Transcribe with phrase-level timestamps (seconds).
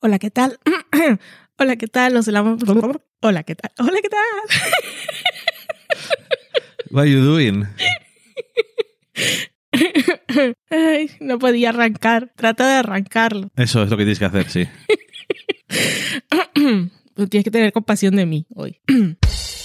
[0.02, 0.58] Hola, ¿qué tal?
[1.58, 2.14] Hola, ¿qué tal?
[2.14, 2.62] Nos hablamos.
[3.20, 3.70] Hola, ¿qué tal?
[3.78, 4.20] Hola, ¿qué tal?
[6.90, 7.66] What are you doing?
[10.70, 12.32] Ay, no podía arrancar.
[12.34, 13.50] Trata de arrancarlo.
[13.56, 14.66] Eso es lo que tienes que hacer, sí.
[17.28, 18.80] tienes que tener compasión de mí hoy.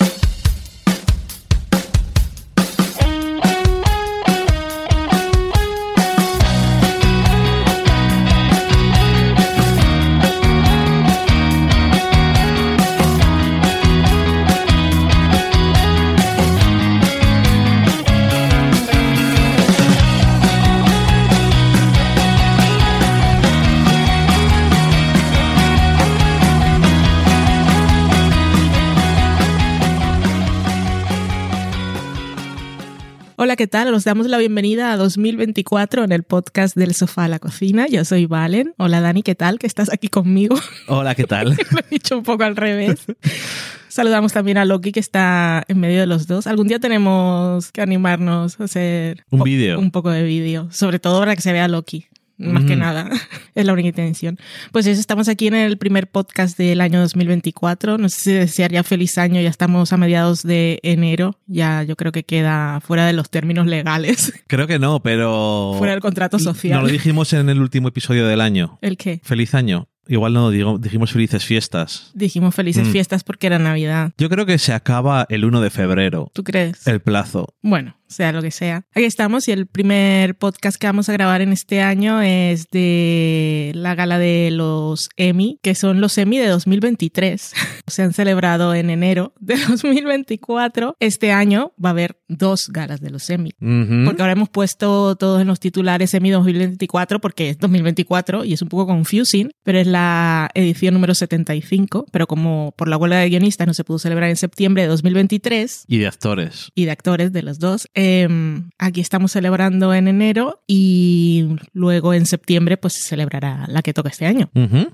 [33.45, 33.93] Hola, ¿qué tal?
[33.93, 37.85] Os damos la bienvenida a 2024 en el podcast del sofá a la cocina.
[37.85, 38.73] Yo soy Valen.
[38.77, 39.59] Hola, Dani, ¿qué tal?
[39.59, 40.55] Que estás aquí conmigo.
[40.87, 41.49] Hola, ¿qué tal?
[41.71, 43.05] Lo he dicho un poco al revés.
[43.87, 46.47] Saludamos también a Loki que está en medio de los dos.
[46.47, 49.79] Algún día tenemos que animarnos a hacer un vídeo.
[49.79, 53.09] Un poco de vídeo, sobre todo para que se vea Loki más que nada.
[53.55, 54.37] es la única intención.
[54.71, 57.97] Pues eso, estamos aquí en el primer podcast del año 2024.
[57.97, 61.39] No sé si desearía feliz año, ya estamos a mediados de enero.
[61.47, 64.33] Ya yo creo que queda fuera de los términos legales.
[64.47, 65.73] Creo que no, pero...
[65.77, 66.79] Fuera del contrato social.
[66.79, 68.77] No lo dijimos en el último episodio del año.
[68.81, 69.19] ¿El qué?
[69.23, 69.87] Feliz año.
[70.07, 72.11] Igual no digo, dijimos felices fiestas.
[72.13, 72.91] Dijimos felices Mm.
[72.91, 74.11] fiestas porque era Navidad.
[74.19, 76.29] Yo creo que se acaba el 1 de febrero.
[76.33, 76.85] ¿Tú crees?
[76.85, 77.55] El plazo.
[77.63, 78.85] Bueno, sea lo que sea.
[78.93, 83.71] Aquí estamos y el primer podcast que vamos a grabar en este año es de
[83.75, 87.53] la gala de los Emmy, que son los Emmy de 2023.
[87.87, 90.95] Se han celebrado en enero de 2024.
[90.99, 93.51] Este año va a haber dos galas de los Emmy.
[93.61, 94.05] Ujú.
[94.05, 98.61] Porque ahora hemos puesto todos en los titulares Emmy 2024 porque es 2024 y es
[98.61, 103.29] un poco confusing, pero es la edición número 75, pero como por la huelga de
[103.29, 106.71] guionistas no se pudo celebrar en septiembre de 2023, Y de actores.
[106.75, 107.87] y de actores de los dos.
[107.95, 108.27] Eh,
[108.77, 114.09] aquí estamos celebrando en enero y luego en septiembre pues se celebrará la que toca
[114.09, 114.49] este año.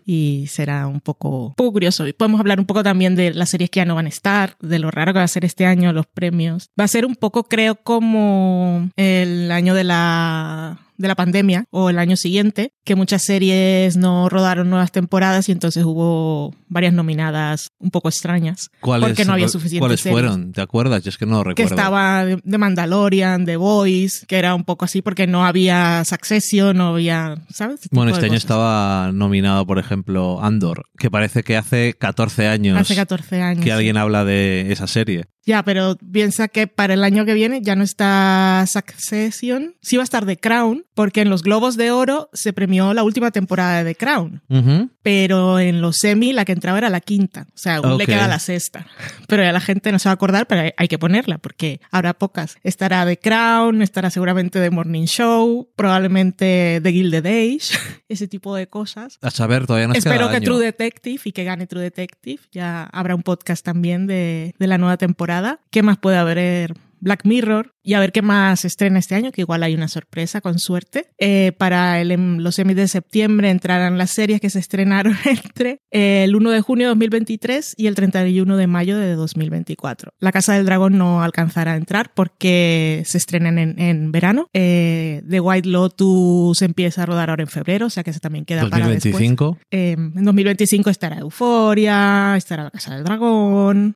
[0.05, 2.07] Y será un poco, un poco curioso.
[2.07, 4.55] Y podemos hablar un poco también de las series que ya no van a estar,
[4.61, 6.69] de lo raro que va a ser este año, los premios.
[6.79, 11.89] Va a ser un poco, creo, como el año de la de la pandemia o
[11.89, 17.69] el año siguiente, que muchas series no rodaron nuevas temporadas y entonces hubo varias nominadas
[17.79, 18.69] un poco extrañas.
[18.79, 20.13] ¿Cuáles, Porque no había suficientes ¿Cuáles series.
[20.21, 20.51] fueron?
[20.53, 21.03] ¿Te acuerdas?
[21.03, 21.75] Yo es que no lo que recuerdo.
[21.75, 26.77] estaba de de Mandalorian, de Voice, que era un poco así porque no había Succession,
[26.77, 27.81] no había, ¿sabes?
[27.81, 28.43] Tipo Bueno, este año cosas.
[28.43, 33.59] estaba nominado, por ejemplo, Andor, que parece que hace 14 años Hace 14 años.
[33.63, 33.71] que sí.
[33.71, 35.25] alguien habla de esa serie.
[35.51, 39.75] Ya, pero piensa que para el año que viene ya no está Succession.
[39.81, 43.03] Sí va a estar The Crown, porque en los Globos de Oro se premió la
[43.03, 44.41] última temporada de The Crown.
[44.49, 44.89] Ujú.
[45.03, 47.47] Pero en los semi la que entraba era la quinta.
[47.49, 48.09] O sea, aún le Ok.
[48.11, 48.85] queda la sexta.
[49.27, 52.13] Pero ya la gente no se va a acordar, pero hay- que ponerla porque habrá
[52.13, 52.57] pocas.
[52.63, 57.59] Estará The Crown, estará seguramente The Morning Show, probablemente The Gilded Age,
[58.09, 59.17] ese tipo de cosas.
[59.21, 60.45] A saber, todavía nos Espero que año.
[60.45, 62.39] True Detective y que gane True Detective.
[62.51, 65.40] Ya habrá un podcast también de, de la nueva temporada.
[65.69, 66.73] ¿Qué más puede haber?
[67.01, 70.39] Black Mirror y a ver qué más estrena este año, que igual hay una sorpresa
[70.39, 71.07] con suerte.
[71.17, 75.79] Eh, para el, em- los semis de septiembre entrarán las series que se estrenaron entre
[75.89, 80.11] el 1 de junio de 2023 y el 31 de mayo de 2024.
[80.19, 84.47] La Casa del Dragón no alcanzará a entrar porque se estrenan en, en verano.
[84.53, 88.45] Eh, The White Lotus empieza a rodar ahora en febrero, o sea que se también
[88.45, 89.13] queda para después.
[89.13, 89.57] 2025.
[89.71, 93.95] Eh, en 2025 estará Euforia, estará La Casa del Dragón.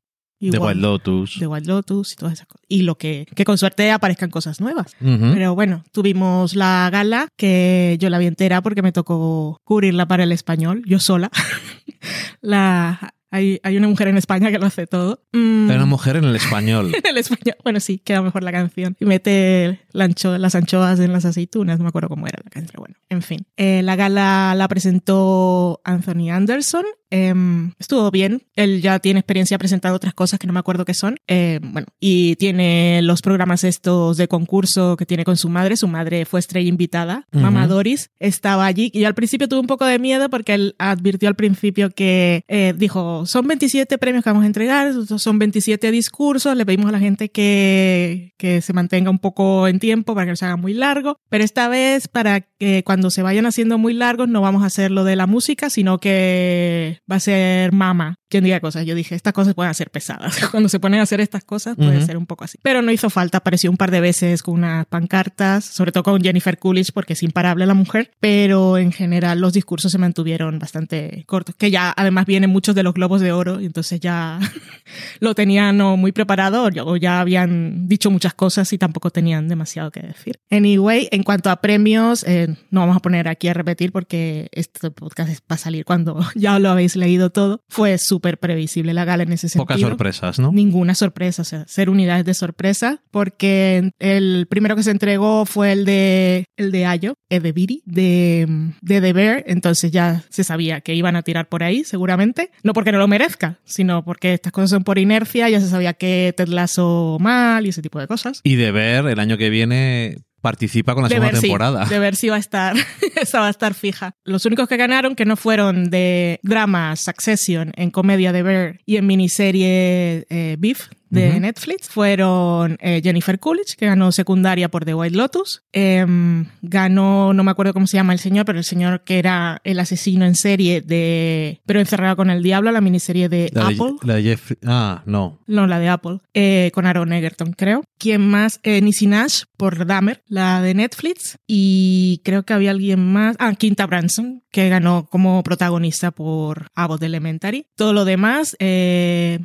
[0.51, 1.35] The igual- Wild Lotus.
[1.39, 2.65] The Wild Lotus y todas esas cosas.
[2.67, 4.95] Y lo que, que con suerte aparezcan cosas nuevas.
[5.01, 5.31] Ujú.
[5.33, 10.23] Pero bueno, tuvimos la gala que yo la vi entera porque me tocó cubrirla para
[10.23, 11.29] el español, yo sola.
[12.41, 15.21] la, hay, hay una mujer en España que lo hace todo.
[15.33, 16.91] Mm, Hay una mujer en el español.
[16.95, 17.55] en el español.
[17.63, 18.95] Bueno, sí, queda mejor la canción.
[18.99, 21.77] Y mete la ancho- las anchoas en las aceitunas.
[21.77, 23.45] No me acuerdo cómo era la canción, bueno, en fin.
[23.57, 26.85] Eh, la gala la presentó Anthony Anderson.
[27.15, 28.43] Em, estuvo bien.
[28.57, 31.15] Él ya tiene experiencia presentando otras cosas que no me acuerdo qué son.
[31.27, 35.77] Eh, bueno, y tiene los programas estos de concurso que tiene con su madre.
[35.77, 37.25] Su madre fue estrella invitada.
[37.31, 37.41] Ujú.
[37.41, 38.91] Mamá Doris estaba allí.
[38.93, 42.43] Y yo al principio tuve un poco de miedo porque él advirtió al principio que
[42.49, 46.91] eh, dijo, son 27 premios que vamos a entregar, son 27 discursos, le pedimos a
[46.91, 50.57] la gente que, que se mantenga un poco en tiempo para que no se haga
[50.57, 54.63] muy largo, pero esta vez para que cuando se vayan haciendo muy largos no vamos
[54.63, 58.85] a hacer lo de la música, sino que va a ser Mama, diga cosas.
[58.85, 60.37] Yo dije, estas cosas pueden ser pesadas.
[60.51, 62.05] Cuando se ponen a hacer estas cosas puede Ujú.
[62.05, 62.57] ser un poco así.
[62.61, 66.21] Pero no hizo falta, apareció un par de veces con unas pancartas, sobre todo con
[66.21, 71.23] Jennifer Coolidge porque es imparable la mujer, pero en general los discursos se mantuvieron bastante
[71.27, 74.39] cortos, que ya además vienen muchos de los globos de oro y entonces ya
[75.19, 79.91] lo tenían o muy preparado o ya habían dicho muchas cosas y tampoco tenían demasiado
[79.91, 80.39] que decir.
[80.49, 84.91] Anyway, en cuanto a premios, eh, no vamos a poner aquí a repetir porque este
[84.91, 87.61] podcast va a salir cuando ya lo habéis leído todo.
[87.69, 89.65] Fue súper previsible la gala en ese sentido.
[89.65, 90.51] Pocas sorpresas, ¿no?
[90.51, 95.71] Ninguna sorpresa, o sea, ser unidades de sorpresa, porque el primero que se entregó fue
[95.71, 98.47] el de el de Ayo, el de Viri, de,
[98.81, 102.51] de The Bear, entonces ya se sabía que iban a tirar por ahí, seguramente.
[102.63, 105.93] No porque no lo merezca, sino porque estas cosas son por inercia, ya se sabía
[105.93, 108.41] que Ted Lasso mal y ese tipo de cosas.
[108.43, 111.85] Y de ver el año que viene participa con la de segunda temporada.
[111.85, 112.75] De ver si va a estar,
[113.15, 114.15] esa va a estar fija.
[114.25, 118.97] Los únicos que ganaron, que no fueron de drama Succession en comedia de Bear y
[118.97, 121.39] en miniserie eh, Beef de.
[121.39, 125.63] Netflix, fueron eh, Jennifer Coolidge, que ganó secundaria por The White Lotus.
[125.73, 129.61] Em, ganó, no me acuerdo cómo se llama el señor, pero el señor que era
[129.63, 133.75] el asesino en serie de Pero encerrado con el diablo, la miniserie de La de-
[133.75, 133.95] Apple.
[134.03, 135.39] la de Jeffrey- Ah, no.
[135.47, 137.83] No, la de Apple, eh, con Aaron Egerton, creo.
[137.97, 138.59] ¿Quién más?
[138.63, 141.37] Eh, Nisi Nash por Dahmer, la de Netflix.
[141.47, 143.35] Y creo que había alguien más.
[143.39, 147.65] Ah, Quinta Branson, que ganó como protagonista por Abbott Elementary.
[147.75, 148.55] Todo lo demás,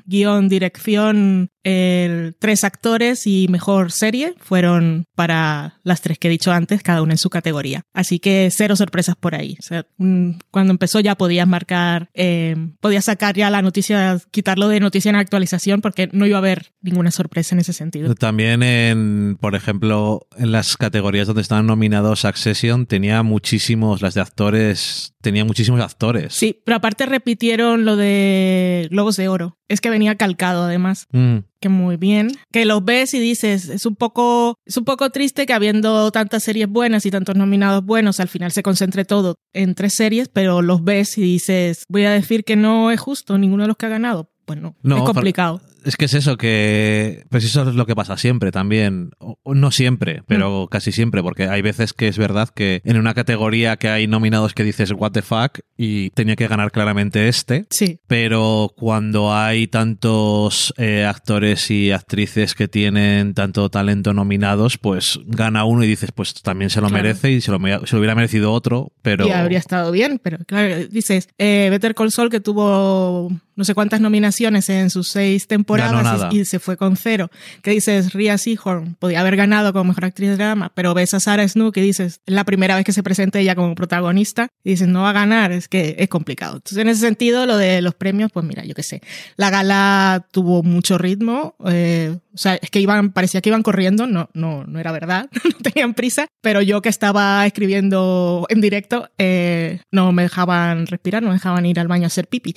[0.07, 6.53] guion, dirección, el- tres actores y mejor serie fueron para las tres que he dicho
[6.53, 7.83] antes, cada una en su categoría.
[7.93, 9.57] Así que cero sorpresas por ahí.
[9.99, 15.11] Mm, cuando empezó ya podías marcar, eh, podías sacar ya la noticia, quitarlo de noticia
[15.11, 18.15] en actualización porque no iba a haber ninguna sorpresa en ese sentido.
[18.15, 24.21] También en, por ejemplo, en las categorías donde estaban nominados Succession tenía muchísimos, las de
[24.21, 26.35] actores, tenía muchísimos actores.
[26.35, 29.59] Sí, pero aparte repitieron lo de Globos de Oro.
[29.69, 31.07] Es que venía calcado además.
[31.13, 31.39] Mm.
[31.61, 32.31] que muy bien.
[32.51, 36.43] Que los ves y dices, es un poco, es un poco triste que habiendo tantas
[36.43, 40.63] series buenas y tantos nominados buenos, al final se concentre todo en tres series, pero
[40.63, 43.87] los ves y dices, voy a decir que no es justo ninguno de los que
[43.87, 44.31] ha ganado.
[44.47, 45.61] Bueno, No, es complicado.
[45.85, 49.11] Es que es eso, que pues eso es lo que pasa siempre también.
[49.19, 53.15] O- no siempre, pero casi siempre, porque hay veces que es verdad que en una
[53.15, 57.67] categoría que hay nominados que dices what the fuck y tenía que ganar claramente este.
[57.71, 65.19] Sí, Pero cuando hay tantos eh, actores y actrices que tienen tanto talento nominados, pues
[65.27, 67.03] gana uno y dices, pues también se lo Claro.
[67.03, 69.27] merece y se lo, se lo hubiera merecido otro, pero...
[69.27, 73.75] y habría estado bien, pero claro, dices, eh, Better Call Saul que tuvo no sé
[73.75, 76.29] cuántas nominaciones en sus seis temporadas Nada.
[76.33, 77.31] y, y se fue con cero.
[77.63, 81.21] Que dices, Rhea Seahorn podía haber ganado como mejor actriz de drama, pero ves a
[81.21, 84.71] Sarah Snook y dices, es la primera vez que se presenta ella como protagonista y
[84.71, 86.57] dices, no va a ganar, es que es complicado.
[86.57, 89.01] Entonces, en ese sentido, lo de los premios, pues mira, yo qué sé,
[89.37, 94.07] la gala tuvo mucho ritmo, eh, o sea, es que iban, parecía que iban corriendo,
[94.07, 99.09] no, no, no era verdad, no tenían prisa, pero yo que estaba escribiendo en directo,
[99.19, 102.55] eh, no me dejaban respirar, no me dejaban ir al baño a hacer pipi.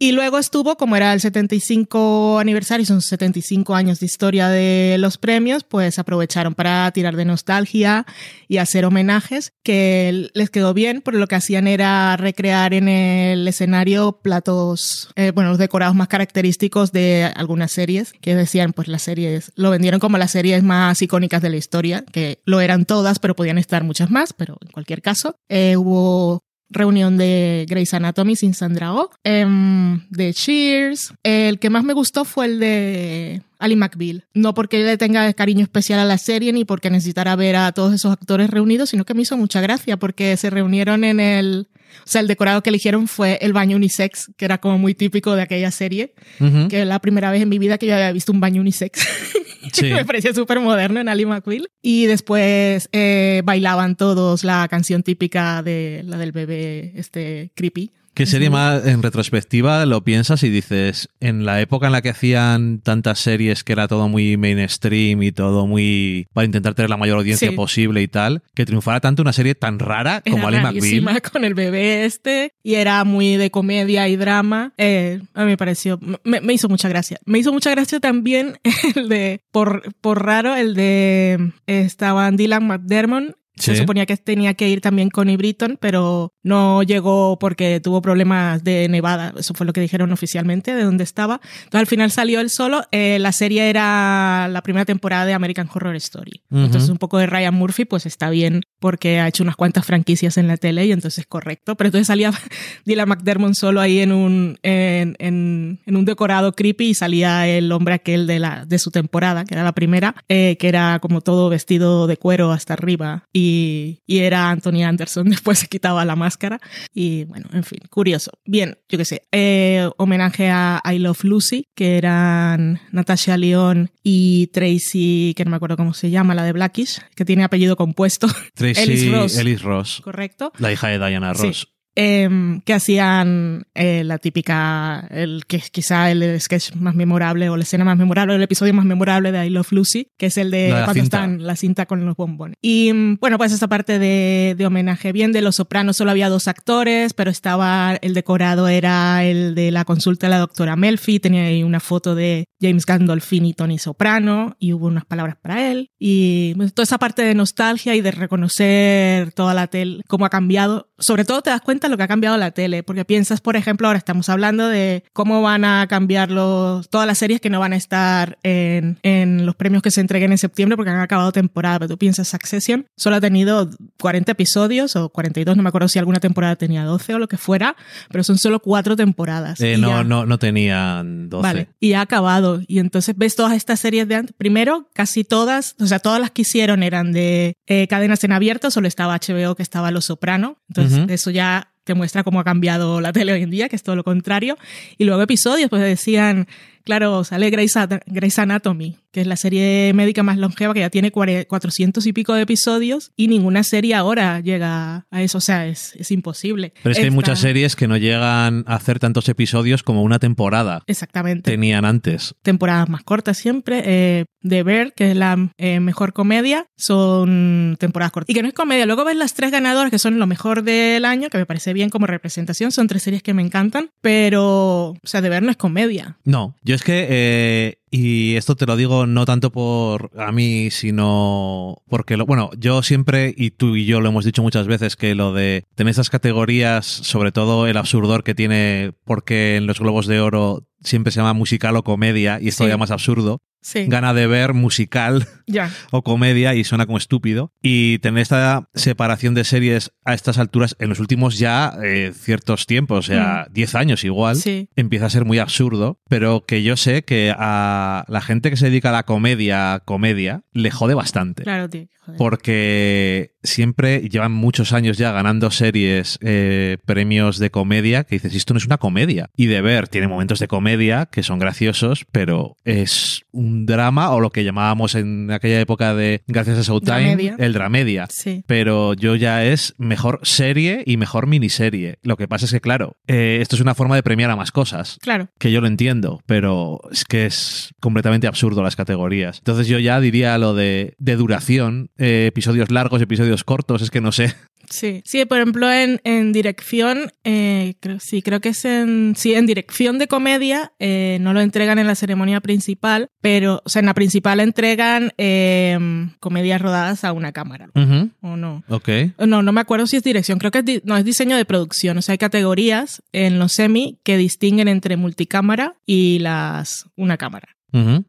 [0.00, 5.18] Y luego estuvo, como era el 75 aniversario, son 75 años de historia de los
[5.18, 8.06] premios, pues aprovecharon para tirar de nostalgia
[8.46, 13.48] y hacer homenajes, que les quedó bien, porque lo que hacían era recrear en el
[13.48, 19.02] escenario platos, eh, bueno, los decorados más característicos de algunas series, que decían, pues las
[19.02, 23.18] series, lo vendieron como las series más icónicas de la historia, que lo eran todas,
[23.18, 28.36] pero podían estar muchas más, pero en cualquier caso, eh, hubo reunión de Grey's Anatomy
[28.36, 31.14] sin Sandra Oh, em, de Cheers.
[31.22, 34.24] El que más me gustó fue el de Ali McBeal.
[34.34, 37.94] No porque le tenga cariño especial a la serie ni porque necesitara ver a todos
[37.94, 41.68] esos actores reunidos, sino que me hizo mucha gracia porque se reunieron en el...
[42.04, 45.34] O sea, el decorado que eligieron fue el baño unisex, que era como muy típico
[45.34, 46.14] de aquella serie,
[46.68, 49.06] que es la primera vez en mi vida que yo había visto un baño unisex.
[49.72, 49.92] Sí.
[49.92, 51.68] me parecía súper moderno en Ali McBeal.
[51.82, 57.90] Y después eh, bailaban todos la canción típica de la del bebé este creepy.
[58.18, 62.08] ¿Qué serie más en retrospectiva lo piensas y dices, en la época en la que
[62.08, 66.96] hacían tantas series que era todo muy mainstream y todo muy para intentar tener la
[66.96, 67.54] mayor audiencia Sí.
[67.54, 71.22] posible y tal, que triunfara tanto una serie tan rara como Ali McBeal?
[71.32, 74.72] con el bebé este y era muy de comedia y drama.
[74.78, 77.20] Eh, a mí me pareció, me, me hizo mucha gracia.
[77.24, 78.58] Me hizo mucha gracia también
[78.96, 83.36] el de, por, por raro, el de, estaban Dylan McDermott.
[83.58, 88.64] Se suponía que tenía que ir también Connie Britton, pero no llegó porque tuvo problemas
[88.64, 89.34] de nevada.
[89.36, 91.40] Eso fue lo que dijeron oficialmente de dónde estaba.
[91.64, 92.82] Entonces al final salió él solo.
[92.92, 96.42] Eh, la serie era la primera temporada de American Horror Story.
[96.50, 100.36] Entonces un poco de Ryan Murphy, pues está bien porque ha hecho unas cuantas franquicias
[100.36, 101.76] en la tele y entonces es correcto.
[101.76, 102.32] Pero entonces salía
[102.84, 107.70] Dylan McDermott solo ahí en un, en, en, en, un decorado creepy y salía el
[107.72, 111.20] hombre aquel de, la, de su temporada, que era la primera, eh, que era como
[111.20, 113.47] todo vestido de cuero hasta arriba y,
[114.06, 115.28] y era Anthony Anderson.
[115.30, 116.60] Después se quitaba la máscara
[116.94, 118.30] y bueno, en fin, curioso.
[118.44, 124.48] Bien, yo qué sé, eh, homenaje a I Love Lucy, que eran Natasha León y
[124.48, 128.26] Tracy, que no me acuerdo cómo se llama, la de Blackish, que tiene apellido compuesto.
[128.54, 129.36] Tracy Ellis Ross.
[129.38, 130.52] Ellis Ross, Correcto.
[130.58, 131.52] la hija de Diana Sí.
[132.00, 137.56] Em, que hacían eh, la típica, el que es quizá el sketch más memorable o
[137.56, 140.52] la escena más memorable, el episodio más memorable de I Love Lucy, que es el
[140.52, 141.02] de cuando cinta.
[141.02, 142.56] están la cinta con los bombones.
[142.62, 146.28] Y mm, bueno, pues esta parte de, de homenaje bien de Los Sopranos solo había
[146.28, 151.18] dos actores, pero estaba el decorado era el de la consulta de la doctora Melfi,
[151.18, 155.70] tenía ahí una foto de James Gandolfini y Tony Soprano y hubo unas palabras para
[155.70, 160.30] él y toda esa parte de nostalgia y de reconocer toda la tele, cómo ha
[160.30, 160.88] cambiado.
[160.98, 163.54] Sobre todo te das cuenta de lo que ha cambiado la tele, porque piensas, por
[163.56, 167.60] ejemplo, ahora estamos hablando de cómo van a cambiar los, todas las series que no
[167.60, 171.30] van a estar en, en los premios que se entreguen en septiembre porque han acabado
[171.32, 171.78] temporada.
[171.78, 175.98] Pero tú piensas, Succession solo ha tenido 40 episodios o 42, no me acuerdo si
[176.00, 177.76] alguna temporada tenía 12 o lo que fuera,
[178.10, 179.60] pero son solo cuatro temporadas.
[179.60, 181.42] Eh, no, ya- no, no tenían 12.
[181.42, 182.47] Vale, y ha acabado.
[182.66, 184.34] Y entonces ves todas estas series de antes.
[184.36, 188.70] Primero, casi todas, o sea, todas las que hicieron eran de eh, cadenas en abierto,
[188.70, 190.58] solo estaba HBO, que estaba Los Soprano.
[190.68, 193.82] Entonces, eso ya te muestra cómo ha cambiado la tele hoy en día, que es
[193.82, 194.58] todo lo contrario.
[194.98, 196.46] Y luego episodios, pues decían,
[196.88, 200.88] claro, sale Grey's, At- Grey's Anatomy, que es la serie médica más longeva, que ya
[200.88, 205.36] tiene cuare- 400 y pico de episodios, y ninguna serie ahora llega a eso.
[205.36, 206.72] O sea, es, es imposible.
[206.82, 210.18] Pero es que hay muchas series que no llegan a hacer tantos episodios como una
[210.18, 211.50] temporada Exactamente.
[211.50, 212.34] tenían antes.
[212.40, 213.82] temporadas más cortas siempre.
[213.84, 218.30] Eh, The Bear, que es la eh, mejor comedia, son temporadas cortas.
[218.30, 218.86] Y que no es comedia.
[218.86, 221.90] Luego ves las tres ganadoras, que son lo mejor del año, que me parece bien
[221.90, 222.72] como representación.
[222.72, 223.90] Son tres series que me encantan.
[224.00, 226.16] Pero, o sea, The Bear no es comedia.
[226.24, 230.70] No, yo es que, eh, y esto te lo digo no tanto por a mí,
[230.70, 234.96] sino porque, lo, bueno, yo siempre, y tú y yo lo hemos dicho muchas veces,
[234.96, 239.80] que lo de tener esas categorías, sobre todo el absurdor que tiene, porque en los
[239.80, 242.70] Globos de Oro siempre se llama musical o comedia, y esto Sí.
[242.70, 245.26] ya más absurdo, Sí, gana de ver musical
[245.90, 247.52] o comedia y suena como estúpido.
[247.62, 252.66] Y tener esta separación de series a estas alturas en los últimos ya eh, ciertos
[252.66, 254.68] tiempos, o sea, 10 años igual, Sí.
[254.76, 258.66] empieza a ser muy absurdo, pero que yo sé que a la gente que se
[258.70, 261.42] dedica a la comedia, comedia, le jode bastante.
[261.42, 261.86] Claro, tío.
[262.00, 262.18] joder.
[262.18, 268.54] Porque siempre llevan muchos años ya ganando series, eh, premios de comedia, que dices, esto
[268.54, 269.30] no es una comedia.
[269.36, 274.20] Y de ver, tiene momentos de comedia que son graciosos, pero es un drama o
[274.20, 277.36] lo que llamábamos en aquella época de, gracias a Showtime, Dramedia.
[277.38, 278.06] el dramedia.
[278.10, 278.44] Sí.
[278.46, 281.98] Pero yo ya es mejor serie y mejor miniserie.
[282.02, 284.52] Lo que pasa es que, claro, eh, esto es una forma de premiar a más
[284.52, 285.28] cosas Claro.
[285.38, 289.38] que yo lo entiendo, pero es que es completamente absurdo las categorías.
[289.38, 294.00] Entonces yo ya diría lo de, de duración, eh, episodios largos, episodios cortos, es que
[294.00, 294.34] no sé.
[294.70, 299.34] Sí, sí, por ejemplo, en, en dirección, eh, creo, sí, creo que es en, sí,
[299.34, 303.80] en dirección de comedia, eh, no lo entregan en la ceremonia principal, pero, o sea,
[303.80, 305.78] en la principal entregan eh,
[306.20, 307.70] comedias rodadas a una cámara,
[308.20, 308.62] ¿o no?
[308.68, 308.88] Ok.
[309.26, 311.96] No, no me acuerdo si es dirección, creo que es, no, es diseño de producción,
[311.96, 317.48] o sea, hay categorías en los semi que distinguen entre multicámara y las, una cámara.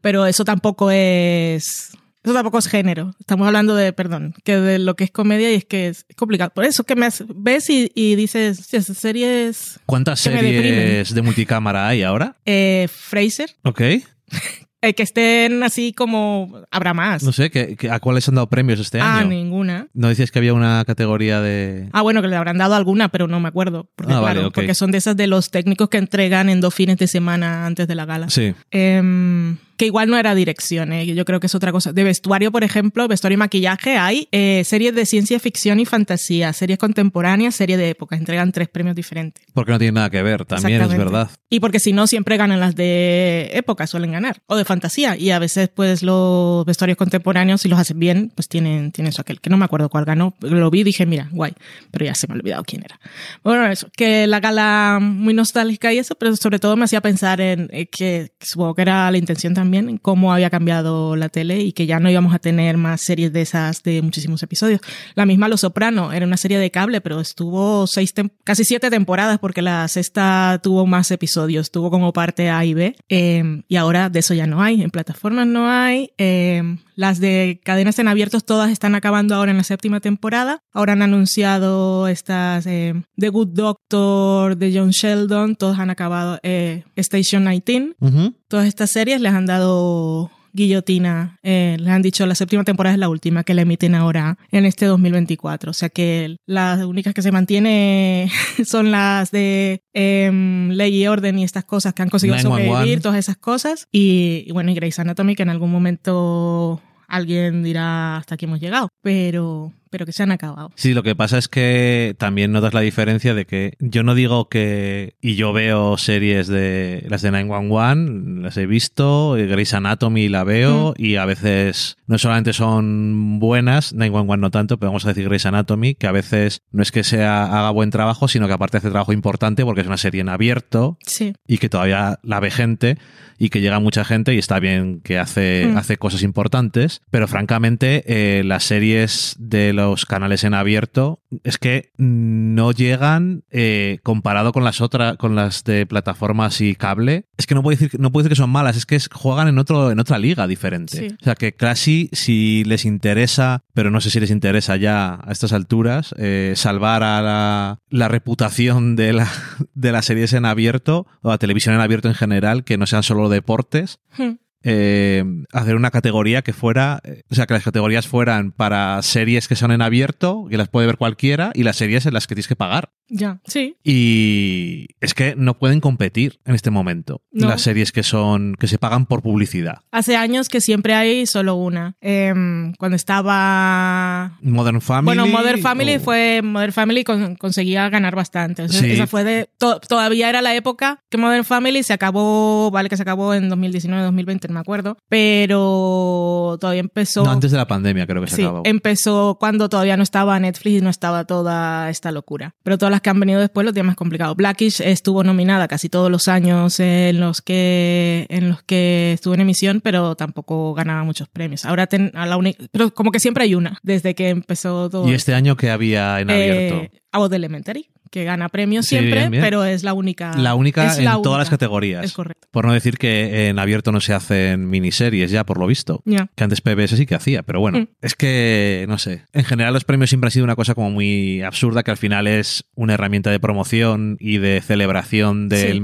[0.00, 1.92] Pero eso tampoco es.
[2.22, 3.14] Eso tampoco es género.
[3.18, 6.50] Estamos hablando de, perdón, que de lo que es comedia y es que es, complicado.
[6.54, 11.22] Por eso que me ves y, y dices, "Sí, esa serie es ¿Cuántas series de
[11.22, 12.36] multicámara hay ahora?
[12.44, 13.50] eh, Fraser.
[13.62, 13.80] Ok.
[14.82, 16.62] Eh, que estén así como.
[16.70, 17.22] Habrá más.
[17.22, 19.28] No sé, ¿qué- ¿a cuáles han dado premios este ah, año?
[19.28, 19.88] ninguna.
[19.92, 21.90] ¿No decías que había una categoría de...?
[21.92, 23.90] Ah, bueno, que le habrán dado alguna, pero no me acuerdo.
[23.94, 26.72] Porque, Ah, vale, claro, porque son de esas de los técnicos que entregan en dos
[26.74, 28.30] fines de semana antes de la gala.
[28.30, 28.54] Sí.
[28.70, 31.06] Em, que igual no era dirección, ¿eh?
[31.06, 31.94] yo creo que es otra cosa.
[31.94, 36.52] De vestuario, por ejemplo, vestuario y maquillaje, hay eh, series de ciencia ficción y fantasía,
[36.52, 38.14] series contemporáneas, series de época.
[38.14, 39.42] Entregan tres premios diferentes.
[39.54, 41.30] Porque no tiene nada que ver, también es verdad.
[41.48, 44.42] Y porque si no, siempre ganan las de época, suelen ganar.
[44.48, 45.16] O de fantasía.
[45.16, 49.22] Y a veces, pues, los vestuarios contemporáneos, si los hacen bien, pues tienen, tienen eso
[49.22, 49.40] aquel.
[49.40, 50.36] Que no me acuerdo cuál ganó.
[50.42, 51.54] Lo vi y dije, mira, guay.
[51.90, 53.00] Pero ya se me ha olvidado quién era.
[53.42, 53.88] Bueno, eso.
[53.96, 57.86] Que la gala muy nostálgica y eso, pero sobre todo me hacía pensar en eh,
[57.86, 61.72] que, que supongo que era la intención también también cómo había cambiado la tele y
[61.72, 64.80] que ya no íbamos a tener más series de esas de muchísimos episodios.
[65.14, 68.12] La misma Los Soprano era una serie de cable, pero estuvo seis
[68.42, 72.96] casi siete temporadas porque la sexta tuvo más episodios, tuvo como parte A y B.
[73.08, 76.10] Eh, y ahora de eso ya no hay, en plataformas no hay.
[76.18, 76.62] Eh,
[76.96, 80.62] las de cadenas en abiertos todas están acabando ahora en la séptima temporada.
[80.72, 86.82] Ahora han anunciado estas eh, The Good Doctor de John Sheldon, todos han acabado eh,
[86.96, 88.34] Station 19.
[88.50, 91.38] Todas estas series les han dado guillotina.
[91.44, 94.66] Eh, les han dicho la séptima temporada es la última que la emiten ahora en
[94.66, 95.70] este 2024.
[95.70, 98.28] O sea que las únicas que se mantiene
[98.66, 103.18] son las de em, Ley y Orden y estas cosas que han conseguido sobrevivir, todas
[103.18, 103.86] esas cosas.
[103.92, 108.58] Y, y bueno, y Grey's Anatomy que en algún momento alguien dirá hasta aquí hemos
[108.58, 108.88] llegado.
[109.00, 110.70] Pero pero que se han acabado.
[110.76, 114.48] Sí, lo que pasa es que también notas la diferencia de que yo no digo
[114.48, 115.14] que.
[115.20, 120.94] Y yo veo series de las de 911, las he visto, Grey's Anatomy la veo,
[120.96, 121.02] mm.
[121.02, 125.46] y a veces no solamente son buenas, 911 no tanto, pero vamos a decir Grey's
[125.46, 128.90] Anatomy, que a veces no es que sea haga buen trabajo, sino que aparte hace
[128.90, 131.34] trabajo importante porque es una serie en abierto sí.
[131.46, 132.96] y que todavía la ve gente
[133.40, 135.76] y que llega mucha gente y está bien que hace, mm.
[135.78, 141.92] hace cosas importantes, pero francamente eh, las series de los canales en abierto es que
[141.96, 147.26] no llegan eh, comparado con las otras, con las de plataformas y cable.
[147.36, 149.58] Es que no puedo decir, no puedo decir que son malas, es que juegan en
[149.58, 151.16] otro, en otra liga diferente.
[151.20, 155.32] O sea que casi si les interesa, pero no sé si les interesa ya a
[155.32, 159.28] estas alturas, eh, salvar a la, la, reputación de la,
[159.74, 163.02] de las series en abierto o la televisión en abierto en general, que no sean
[163.02, 164.00] solo deportes.
[164.16, 164.34] Hmm.
[164.62, 169.48] Eh, hacer una categoría que fuera, eh, o sea, que las categorías fueran para series
[169.48, 172.34] que son en abierto, que las puede ver cualquiera, y las series en las que
[172.34, 172.92] tienes que pagar.
[173.10, 173.76] Ya, sí.
[173.84, 178.78] Y es que no pueden competir en este momento las series que son que se
[178.78, 179.80] pagan por publicidad.
[179.90, 181.96] Hace años que siempre hay solo una.
[182.00, 185.04] Em, cuando estaba Modern Family.
[185.04, 188.64] Bueno, Modern Family fue Modern Family conseguía ganar bastante.
[188.64, 193.02] Esa fue de todavía era la época que Modern Family se acabó, vale que se
[193.02, 197.24] acabó en 2019, 2020, no me acuerdo, pero todavía empezó.
[197.24, 198.62] No, antes de la pandemia creo que se sí, acabó.
[198.64, 202.54] Empezó cuando todavía no estaba Netflix y no estaba toda esta locura.
[202.62, 204.34] Pero todas las que han venido después lo tienen más complicado.
[204.34, 209.40] Blackish estuvo nominada casi todos los años en los que, en los que estuvo en
[209.40, 211.64] emisión, pero tampoco ganaba muchos premios.
[211.64, 212.40] Ahora a la
[212.72, 215.08] pero como que siempre hay una, desde que empezó todo.
[215.08, 216.76] ¿Y este año que había en abierto?
[216.76, 216.90] Eh,
[217.28, 220.36] de Elementary que gana premios siempre, pero es la única.
[220.36, 222.04] La única en todas las categorías.
[222.04, 222.48] Es correcto.
[222.50, 226.02] Por no decir que en abierto no se hacen miniseries ya, por lo visto.
[226.04, 227.88] Que antes PBS sí que hacía, pero bueno, mm.
[228.02, 229.24] es que, no sé.
[229.32, 232.26] En general los premios siempre han sido una cosa como muy absurda, que al final
[232.26, 235.80] es una herramienta de promoción y de celebración de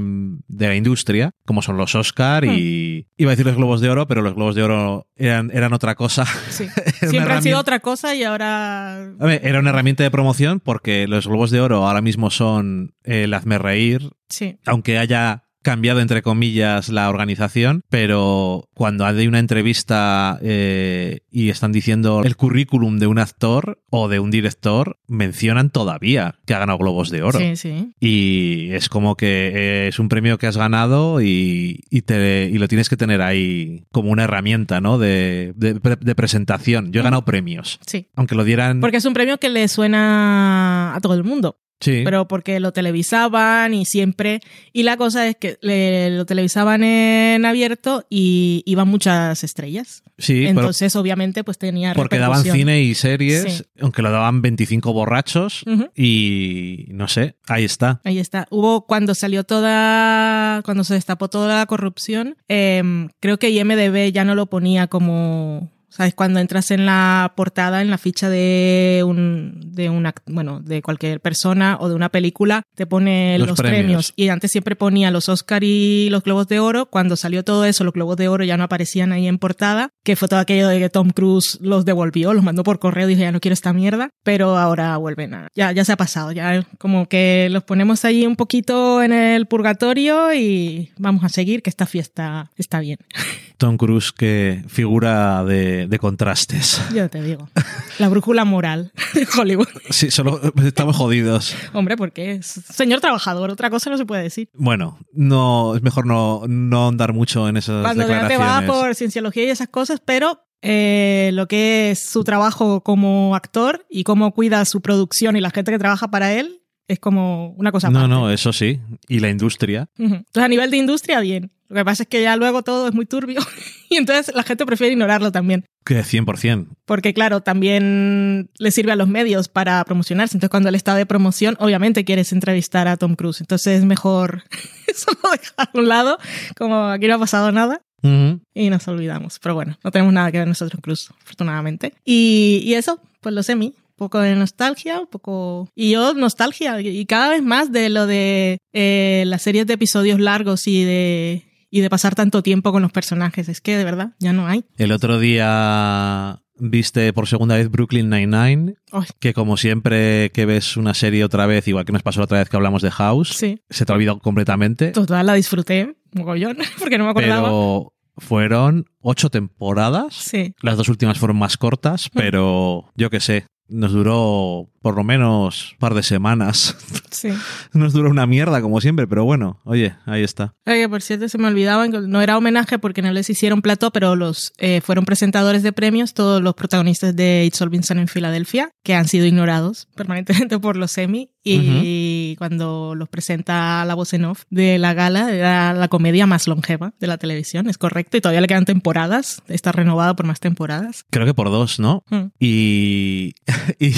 [0.47, 3.05] la industria, como son los Oscar y...
[3.07, 3.07] Mm.
[3.19, 5.95] Iba a decir los Globos de Oro, pero los Globos de Oro eran, eran otra
[5.95, 6.25] cosa.
[6.49, 6.67] Sí.
[6.99, 9.13] siempre han sido otra cosa y ahora...
[9.41, 13.57] era una herramienta de promoción porque los Globos de Oro ahora mismo son el hazme
[13.57, 14.09] reír.
[14.29, 14.59] Sí.
[14.65, 21.71] Aunque haya cambiado entre comillas la organización, pero cuando hay una entrevista eh, y están
[21.71, 26.77] diciendo el currículum de un actor o de un director, mencionan todavía que ha ganado
[26.77, 27.39] Globos de Oro.
[27.39, 27.93] Sí, sí.
[27.99, 32.89] Y es como que es un premio que has ganado y, te, y lo tienes
[32.89, 34.97] que tener ahí como una herramienta, ¿no?
[34.97, 36.91] De, de, presentación.
[36.91, 37.79] Yo he ganado premios.
[37.85, 38.09] Sí.
[38.15, 38.79] Aunque lo dieran.
[38.79, 41.59] Porque es un premio que le suena a todo el mundo.
[41.79, 42.01] Sí.
[42.03, 44.41] Pero porque lo televisaban y siempre.
[44.73, 45.57] Y la cosa es que
[46.11, 50.03] lo televisaban en abierto y iban muchas estrellas.
[50.17, 50.47] Sí.
[50.47, 51.93] Entonces, obviamente, pues tenía.
[51.93, 55.63] Porque daban cine y series, aunque lo daban 25 borrachos.
[55.95, 58.01] Y no sé, ahí está.
[58.03, 58.47] Ahí está.
[58.49, 60.61] Hubo cuando salió toda.
[60.63, 65.71] Cuando se destapó toda la corrupción, em, creo que IMDB ya no lo ponía como
[65.97, 66.13] ¿Sabes?
[66.13, 71.19] Cuando entras en la portada, en la ficha de un, de una, bueno, de cualquier
[71.21, 74.13] persona o de una película, te pone los, premios.
[74.15, 76.85] Y antes siempre ponía los Oscar y los Globos de Oro.
[76.85, 80.15] Cuando salió todo eso, los Globos de Oro ya no aparecían ahí en portada, que
[80.15, 83.31] fue todo aquello de que Tom Cruise los devolvió, los mandó por correo dije, ya
[83.31, 87.09] no quiero esta mierda, pero ahora vuelven a, ya, ya se ha pasado, ya como
[87.09, 91.87] que los ponemos allí un poquito en el purgatorio y vamos a seguir, que esta
[91.87, 92.99] fiesta está bien.
[93.57, 96.81] Tom Cruise que figura de, contrastes.
[96.93, 97.49] Yo te digo.
[97.99, 99.67] La brújula moral de Hollywood.
[99.89, 101.55] Sí, solo estamos jodidos.
[101.73, 104.49] Hombre, porque es señor trabajador, otra cosa no se puede decir.
[104.53, 108.37] Bueno, no es mejor no, no andar mucho en esas Cuando declaraciones.
[108.37, 112.81] Cuando te va por cienciología y esas cosas, pero eh, lo que es su trabajo
[112.81, 116.99] como actor y cómo cuida su producción y la gente que trabaja para él, es
[116.99, 118.13] como una cosa No, aparte.
[118.15, 118.79] no, eso sí.
[119.07, 119.89] Y la industria.
[119.97, 121.51] Entonces, a nivel de industria, bien.
[121.69, 123.41] Lo que pasa es que ya luego todo es muy turbio
[123.89, 125.65] y entonces la gente prefiere ignorarlo también.
[125.83, 126.67] Que 100%.
[126.85, 130.37] Porque, claro, también le sirve a los medios para promocionarse.
[130.37, 133.41] Entonces, cuando él está de promoción, obviamente quieres entrevistar a Tom Cruise.
[133.41, 134.43] Entonces, es mejor
[134.87, 136.17] eso lo dejar a un lado,
[136.57, 137.81] como aquí no ha pasado nada.
[138.53, 139.37] Y nos olvidamos.
[139.39, 141.93] Pero bueno, no tenemos nada que ver nosotros Cruz, afortunadamente.
[142.05, 143.73] Y, y eso, pues lo semi.
[143.97, 145.69] Un poco de nostalgia, un poco...
[145.73, 146.79] Y yo, nostalgia.
[146.81, 151.47] Y cada vez más de lo de eh, las series de episodios largos y de,
[151.71, 153.49] y de pasar tanto tiempo con los personajes.
[153.49, 154.65] Es que, de verdad, ya no hay.
[154.77, 158.75] El otro día viste por segunda vez Brooklyn Nine-Nine,
[159.19, 162.39] que como siempre que ves una serie otra vez, igual que nos pasó la otra
[162.39, 163.61] vez que hablamos de House, sí.
[163.69, 164.91] se te ha olvidado completamente.
[164.91, 167.47] Total, la disfruté, mogollón, porque no me acordaba.
[167.47, 170.13] Pero fueron ocho temporadas.
[170.15, 170.53] Sí.
[170.61, 175.73] Las dos últimas fueron más cortas, pero yo qué sé, nos duró por lo menos
[175.73, 176.75] un par de semanas.
[177.09, 177.29] Sí.
[177.73, 180.53] Nos duró una mierda, como siempre, pero bueno, oye, ahí está.
[180.65, 184.15] Que por cierto, se me olvidaba, no era homenaje porque no les hicieron plató, pero
[184.15, 188.69] los eh, fueron presentadores de premios, todos los protagonistas de It's All Been en Filadelfia,
[188.83, 191.31] que han sido ignorados permanentemente por los Emmy.
[191.43, 196.47] Y cuando los presenta la voz en off de la gala, era la comedia más
[196.47, 200.39] longeva de la televisión, es correcto, y todavía le quedan temporadas, está renovada por más
[200.39, 201.05] temporadas.
[201.09, 202.03] Creo que por dos, ¿no?
[202.09, 202.25] Mm.
[202.39, 203.35] Y,
[203.79, 203.93] y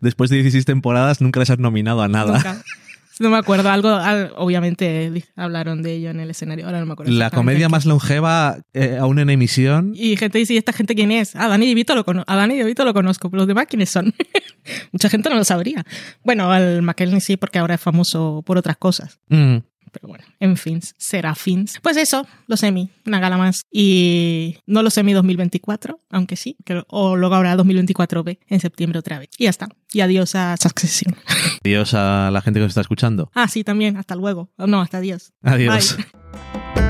[0.00, 2.34] después de 16 temporadas nunca les has nominado a nada.
[2.34, 2.62] Nunca.
[3.20, 6.94] No me acuerdo, algo, al- obviamente hablaron de ello en el escenario, ahora no me
[6.94, 7.12] acuerdo.
[7.12, 9.92] La comedia más longeva eh, aún en emisión.
[9.94, 11.36] Y gente dice, ¿y esta gente quién es?
[11.36, 12.30] Ah, Dani DeVito lo conozco.
[12.32, 14.14] A Dani DeVito lo conozco, pero los demás quiénes son.
[14.92, 15.84] Mucha gente no lo sabría.
[16.24, 19.20] Bueno, al McKellen sí, porque ahora es famoso por otras cosas.
[19.28, 19.58] Mm.
[19.90, 21.78] Pero bueno, en fins, serafins.
[21.82, 23.62] Pues eso, los Emmy, una gala más.
[23.72, 29.18] Y no los Emmy 2024, aunque sí, que- o luego habrá 2024B en septiembre otra
[29.18, 29.28] vez.
[29.38, 29.68] Y ya está.
[29.92, 31.16] Y adiós a Succession.
[31.64, 33.30] Adiós a la gente que nos está escuchando.
[33.34, 34.50] Ah, sí, también, hasta luego.
[34.56, 35.32] No, hasta adiós.
[35.42, 35.96] Adiós.
[35.96, 36.89] Bye.